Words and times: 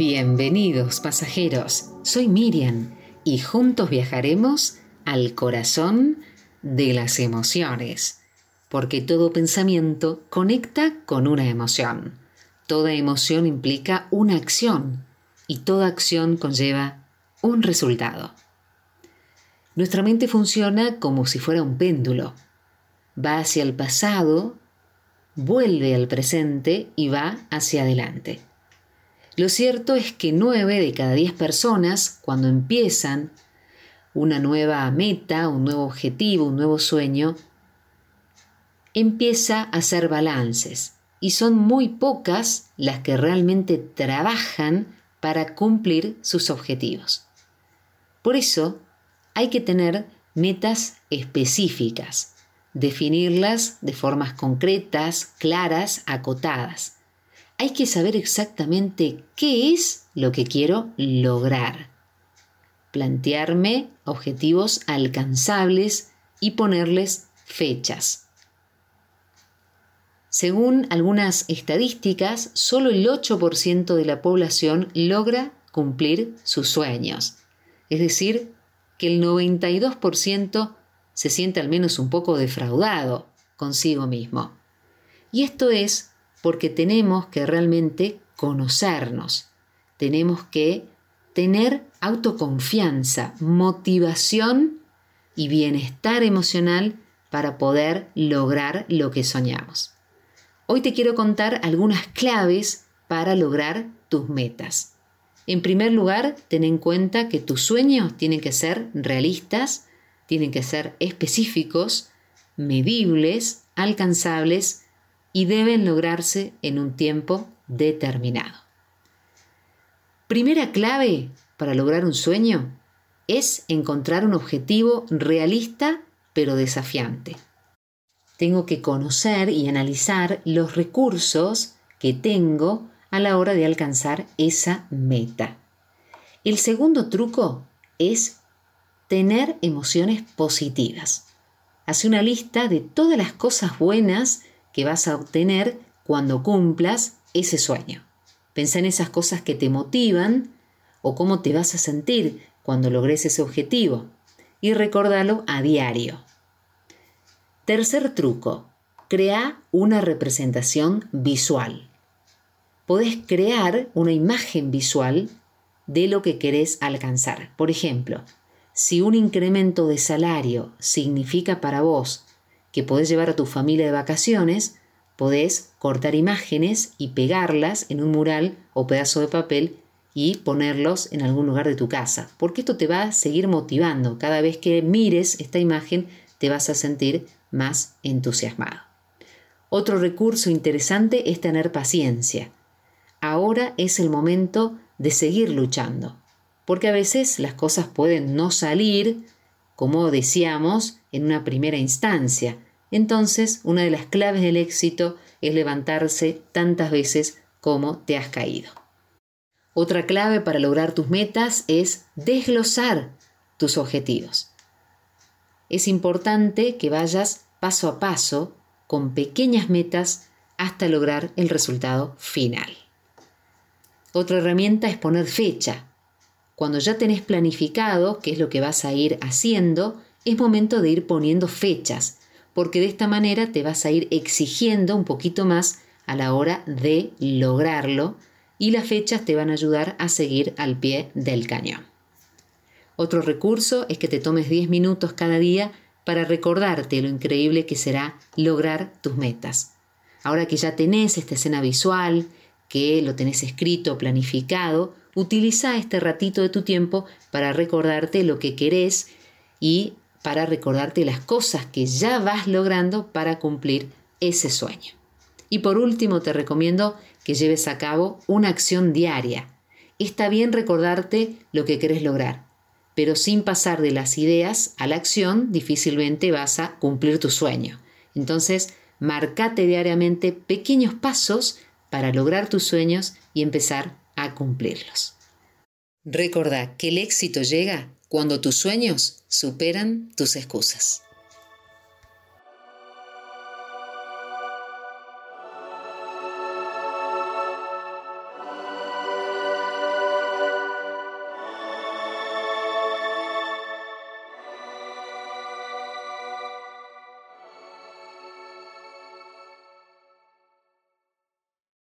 Bienvenidos 0.00 0.98
pasajeros, 1.00 1.90
soy 2.04 2.26
Miriam 2.26 2.96
y 3.22 3.36
juntos 3.36 3.90
viajaremos 3.90 4.78
al 5.04 5.34
corazón 5.34 6.20
de 6.62 6.94
las 6.94 7.18
emociones, 7.18 8.22
porque 8.70 9.02
todo 9.02 9.30
pensamiento 9.30 10.22
conecta 10.30 10.94
con 11.04 11.26
una 11.26 11.46
emoción. 11.46 12.14
Toda 12.66 12.94
emoción 12.94 13.44
implica 13.44 14.06
una 14.10 14.36
acción 14.36 15.04
y 15.46 15.58
toda 15.58 15.88
acción 15.88 16.38
conlleva 16.38 17.06
un 17.42 17.62
resultado. 17.62 18.32
Nuestra 19.74 20.02
mente 20.02 20.28
funciona 20.28 20.98
como 20.98 21.26
si 21.26 21.38
fuera 21.38 21.62
un 21.62 21.76
péndulo. 21.76 22.32
Va 23.22 23.36
hacia 23.36 23.62
el 23.62 23.74
pasado, 23.74 24.56
vuelve 25.34 25.94
al 25.94 26.08
presente 26.08 26.88
y 26.96 27.10
va 27.10 27.36
hacia 27.50 27.82
adelante. 27.82 28.40
Lo 29.40 29.48
cierto 29.48 29.94
es 29.94 30.12
que 30.12 30.32
9 30.32 30.80
de 30.80 30.92
cada 30.92 31.14
10 31.14 31.32
personas, 31.32 32.18
cuando 32.20 32.46
empiezan 32.46 33.30
una 34.12 34.38
nueva 34.38 34.90
meta, 34.90 35.48
un 35.48 35.64
nuevo 35.64 35.84
objetivo, 35.84 36.44
un 36.44 36.56
nuevo 36.56 36.78
sueño, 36.78 37.36
empieza 38.92 39.62
a 39.62 39.78
hacer 39.78 40.08
balances 40.08 40.96
y 41.20 41.30
son 41.30 41.54
muy 41.54 41.88
pocas 41.88 42.72
las 42.76 42.98
que 42.98 43.16
realmente 43.16 43.78
trabajan 43.78 44.88
para 45.20 45.54
cumplir 45.54 46.18
sus 46.20 46.50
objetivos. 46.50 47.24
Por 48.20 48.36
eso 48.36 48.78
hay 49.32 49.48
que 49.48 49.62
tener 49.62 50.04
metas 50.34 50.98
específicas, 51.08 52.34
definirlas 52.74 53.78
de 53.80 53.94
formas 53.94 54.34
concretas, 54.34 55.24
claras, 55.38 56.02
acotadas 56.04 56.99
hay 57.60 57.74
que 57.74 57.84
saber 57.84 58.16
exactamente 58.16 59.22
qué 59.36 59.74
es 59.74 60.06
lo 60.14 60.32
que 60.32 60.44
quiero 60.44 60.88
lograr. 60.96 61.90
Plantearme 62.90 63.90
objetivos 64.06 64.80
alcanzables 64.86 66.10
y 66.40 66.52
ponerles 66.52 67.28
fechas. 67.44 68.28
Según 70.30 70.86
algunas 70.88 71.44
estadísticas, 71.48 72.50
solo 72.54 72.88
el 72.88 73.06
8% 73.06 73.94
de 73.94 74.04
la 74.06 74.22
población 74.22 74.88
logra 74.94 75.52
cumplir 75.70 76.36
sus 76.44 76.70
sueños. 76.70 77.36
Es 77.90 78.00
decir, 78.00 78.54
que 78.96 79.08
el 79.08 79.22
92% 79.22 80.76
se 81.12 81.28
siente 81.28 81.60
al 81.60 81.68
menos 81.68 81.98
un 81.98 82.08
poco 82.08 82.38
defraudado 82.38 83.26
consigo 83.58 84.06
mismo. 84.06 84.50
Y 85.30 85.42
esto 85.42 85.70
es 85.70 86.10
porque 86.42 86.70
tenemos 86.70 87.26
que 87.26 87.46
realmente 87.46 88.20
conocernos, 88.36 89.50
tenemos 89.96 90.44
que 90.44 90.84
tener 91.34 91.84
autoconfianza, 92.00 93.34
motivación 93.40 94.80
y 95.36 95.48
bienestar 95.48 96.22
emocional 96.22 96.98
para 97.30 97.58
poder 97.58 98.08
lograr 98.14 98.86
lo 98.88 99.10
que 99.10 99.24
soñamos. 99.24 99.92
Hoy 100.66 100.80
te 100.80 100.92
quiero 100.92 101.14
contar 101.14 101.60
algunas 101.62 102.06
claves 102.08 102.86
para 103.08 103.34
lograr 103.34 103.88
tus 104.08 104.28
metas. 104.28 104.94
En 105.46 105.62
primer 105.62 105.92
lugar, 105.92 106.36
ten 106.48 106.64
en 106.64 106.78
cuenta 106.78 107.28
que 107.28 107.40
tus 107.40 107.62
sueños 107.62 108.16
tienen 108.16 108.40
que 108.40 108.52
ser 108.52 108.88
realistas, 108.94 109.86
tienen 110.26 110.50
que 110.50 110.62
ser 110.62 110.94
específicos, 111.00 112.10
medibles, 112.56 113.64
alcanzables 113.74 114.82
y 115.32 115.44
deben 115.44 115.84
lograrse 115.84 116.52
en 116.62 116.78
un 116.78 116.96
tiempo 116.96 117.48
determinado. 117.66 118.58
Primera 120.26 120.72
clave 120.72 121.30
para 121.56 121.74
lograr 121.74 122.04
un 122.04 122.14
sueño 122.14 122.76
es 123.26 123.64
encontrar 123.68 124.24
un 124.24 124.34
objetivo 124.34 125.06
realista 125.10 126.02
pero 126.32 126.56
desafiante. 126.56 127.36
Tengo 128.36 128.64
que 128.64 128.80
conocer 128.80 129.50
y 129.50 129.68
analizar 129.68 130.40
los 130.44 130.74
recursos 130.74 131.74
que 131.98 132.12
tengo 132.14 132.88
a 133.10 133.20
la 133.20 133.36
hora 133.36 133.54
de 133.54 133.66
alcanzar 133.66 134.26
esa 134.38 134.86
meta. 134.90 135.58
El 136.42 136.56
segundo 136.56 137.08
truco 137.10 137.66
es 137.98 138.38
tener 139.08 139.56
emociones 139.60 140.22
positivas. 140.36 141.26
Hace 141.84 142.08
una 142.08 142.22
lista 142.22 142.68
de 142.68 142.80
todas 142.80 143.18
las 143.18 143.32
cosas 143.32 143.78
buenas 143.78 144.42
que 144.72 144.84
vas 144.84 145.08
a 145.08 145.16
obtener 145.16 145.78
cuando 146.04 146.42
cumplas 146.42 147.16
ese 147.34 147.58
sueño. 147.58 148.04
Pensa 148.52 148.78
en 148.78 148.86
esas 148.86 149.10
cosas 149.10 149.42
que 149.42 149.54
te 149.54 149.70
motivan 149.70 150.52
o 151.02 151.14
cómo 151.14 151.40
te 151.40 151.52
vas 151.52 151.74
a 151.74 151.78
sentir 151.78 152.42
cuando 152.62 152.90
logres 152.90 153.24
ese 153.24 153.42
objetivo 153.42 154.06
y 154.60 154.74
recordalo 154.74 155.44
a 155.46 155.62
diario. 155.62 156.20
Tercer 157.64 158.14
truco, 158.14 158.68
crea 159.08 159.62
una 159.70 160.00
representación 160.00 161.08
visual. 161.12 161.88
Podés 162.86 163.18
crear 163.26 163.88
una 163.94 164.12
imagen 164.12 164.70
visual 164.70 165.30
de 165.86 166.08
lo 166.08 166.22
que 166.22 166.38
querés 166.38 166.78
alcanzar. 166.80 167.54
Por 167.56 167.70
ejemplo, 167.70 168.22
si 168.72 169.00
un 169.00 169.14
incremento 169.14 169.86
de 169.86 169.98
salario 169.98 170.72
significa 170.78 171.60
para 171.60 171.82
vos 171.82 172.24
que 172.72 172.82
podés 172.82 173.08
llevar 173.08 173.30
a 173.30 173.36
tu 173.36 173.46
familia 173.46 173.86
de 173.86 173.92
vacaciones, 173.92 174.76
podés 175.16 175.72
cortar 175.78 176.14
imágenes 176.14 176.94
y 176.98 177.08
pegarlas 177.08 177.86
en 177.88 178.02
un 178.02 178.10
mural 178.10 178.56
o 178.72 178.86
pedazo 178.86 179.20
de 179.20 179.28
papel 179.28 179.76
y 180.14 180.38
ponerlos 180.38 181.12
en 181.12 181.22
algún 181.22 181.46
lugar 181.46 181.66
de 181.66 181.76
tu 181.76 181.88
casa, 181.88 182.30
porque 182.38 182.62
esto 182.62 182.76
te 182.76 182.86
va 182.86 183.02
a 183.02 183.12
seguir 183.12 183.48
motivando. 183.48 184.18
Cada 184.18 184.40
vez 184.40 184.56
que 184.56 184.82
mires 184.82 185.38
esta 185.40 185.58
imagen 185.58 186.08
te 186.38 186.48
vas 186.48 186.68
a 186.70 186.74
sentir 186.74 187.26
más 187.50 187.96
entusiasmado. 188.02 188.80
Otro 189.68 189.98
recurso 189.98 190.50
interesante 190.50 191.30
es 191.30 191.40
tener 191.40 191.70
paciencia. 191.70 192.50
Ahora 193.20 193.74
es 193.76 194.00
el 194.00 194.10
momento 194.10 194.78
de 194.98 195.10
seguir 195.10 195.50
luchando, 195.50 196.16
porque 196.64 196.88
a 196.88 196.92
veces 196.92 197.38
las 197.38 197.54
cosas 197.54 197.86
pueden 197.86 198.34
no 198.34 198.50
salir 198.50 199.26
como 199.80 200.10
decíamos 200.10 200.98
en 201.10 201.24
una 201.24 201.42
primera 201.42 201.78
instancia. 201.78 202.58
Entonces, 202.90 203.60
una 203.64 203.80
de 203.80 203.90
las 203.90 204.04
claves 204.04 204.42
del 204.42 204.58
éxito 204.58 205.16
es 205.40 205.54
levantarse 205.54 206.42
tantas 206.52 206.90
veces 206.90 207.40
como 207.62 207.96
te 207.96 208.18
has 208.18 208.28
caído. 208.28 208.70
Otra 209.72 210.04
clave 210.04 210.42
para 210.42 210.58
lograr 210.58 210.92
tus 210.92 211.08
metas 211.08 211.64
es 211.66 212.04
desglosar 212.14 213.16
tus 213.56 213.78
objetivos. 213.78 214.50
Es 215.70 215.88
importante 215.88 216.76
que 216.76 216.90
vayas 216.90 217.46
paso 217.58 217.88
a 217.88 217.98
paso 217.98 218.54
con 218.86 219.14
pequeñas 219.14 219.70
metas 219.70 220.28
hasta 220.58 220.88
lograr 220.88 221.32
el 221.36 221.48
resultado 221.48 222.14
final. 222.18 222.76
Otra 224.12 224.40
herramienta 224.40 224.90
es 224.90 224.98
poner 224.98 225.24
fecha. 225.24 225.86
Cuando 226.60 226.78
ya 226.78 226.98
tenés 226.98 227.22
planificado 227.22 228.18
qué 228.18 228.32
es 228.32 228.38
lo 228.38 228.50
que 228.50 228.60
vas 228.60 228.84
a 228.84 228.92
ir 228.92 229.16
haciendo, 229.22 229.98
es 230.26 230.36
momento 230.36 230.82
de 230.82 230.90
ir 230.90 231.06
poniendo 231.06 231.48
fechas, 231.48 232.18
porque 232.52 232.80
de 232.80 232.86
esta 232.86 233.08
manera 233.08 233.50
te 233.50 233.62
vas 233.62 233.86
a 233.86 233.90
ir 233.90 234.08
exigiendo 234.10 234.94
un 234.94 235.04
poquito 235.04 235.46
más 235.46 235.78
a 236.04 236.16
la 236.16 236.34
hora 236.34 236.62
de 236.66 237.12
lograrlo 237.18 238.14
y 238.58 238.72
las 238.72 238.86
fechas 238.86 239.24
te 239.24 239.34
van 239.34 239.48
a 239.48 239.54
ayudar 239.54 239.96
a 239.98 240.10
seguir 240.10 240.52
al 240.58 240.76
pie 240.78 241.10
del 241.14 241.46
cañón. 241.46 241.86
Otro 242.96 243.22
recurso 243.22 243.86
es 243.88 243.96
que 243.96 244.08
te 244.08 244.20
tomes 244.20 244.50
10 244.50 244.68
minutos 244.68 245.14
cada 245.14 245.38
día 245.38 245.72
para 246.04 246.26
recordarte 246.26 247.00
lo 247.00 247.08
increíble 247.08 247.64
que 247.64 247.76
será 247.76 248.18
lograr 248.36 248.92
tus 249.00 249.16
metas. 249.16 249.72
Ahora 250.22 250.44
que 250.44 250.58
ya 250.58 250.76
tenés 250.76 251.16
esta 251.16 251.36
escena 251.36 251.62
visual, 251.62 252.26
que 252.68 253.00
lo 253.00 253.14
tenés 253.14 253.44
escrito, 253.44 253.96
planificado, 253.96 254.99
Utiliza 255.14 255.76
este 255.76 256.00
ratito 256.00 256.42
de 256.42 256.48
tu 256.48 256.62
tiempo 256.62 257.04
para 257.30 257.52
recordarte 257.52 258.22
lo 258.22 258.38
que 258.38 258.54
querés 258.54 259.08
y 259.58 259.94
para 260.22 260.46
recordarte 260.46 261.04
las 261.04 261.20
cosas 261.20 261.66
que 261.66 261.86
ya 261.86 262.18
vas 262.18 262.46
logrando 262.46 263.06
para 263.08 263.38
cumplir 263.38 263.88
ese 264.20 264.50
sueño. 264.50 264.94
Y 265.48 265.60
por 265.60 265.78
último 265.78 266.20
te 266.20 266.32
recomiendo 266.32 266.96
que 267.24 267.34
lleves 267.34 267.66
a 267.68 267.78
cabo 267.78 268.20
una 268.26 268.48
acción 268.48 268.92
diaria. 268.92 269.48
Está 269.98 270.28
bien 270.28 270.52
recordarte 270.52 271.36
lo 271.52 271.64
que 271.64 271.78
querés 271.78 272.02
lograr, 272.02 272.44
pero 272.94 273.16
sin 273.16 273.42
pasar 273.42 273.82
de 273.82 273.90
las 273.90 274.16
ideas 274.16 274.74
a 274.78 274.86
la 274.86 274.96
acción 274.96 275.52
difícilmente 275.52 276.30
vas 276.30 276.58
a 276.58 276.76
cumplir 276.76 277.18
tu 277.18 277.30
sueño. 277.30 277.80
Entonces, 278.14 278.74
marcate 279.00 279.66
diariamente 279.66 280.32
pequeños 280.32 280.94
pasos 280.94 281.58
para 281.90 282.12
lograr 282.12 282.48
tus 282.48 282.64
sueños 282.64 283.14
y 283.34 283.42
empezar 283.42 283.99
a 284.22 284.34
cumplirlos. 284.34 285.14
Recordá 286.04 286.76
que 286.76 286.88
el 286.88 286.98
éxito 286.98 287.42
llega 287.42 287.94
cuando 288.08 288.40
tus 288.40 288.56
sueños 288.56 289.24
superan 289.28 290.10
tus 290.16 290.36
excusas. 290.36 291.02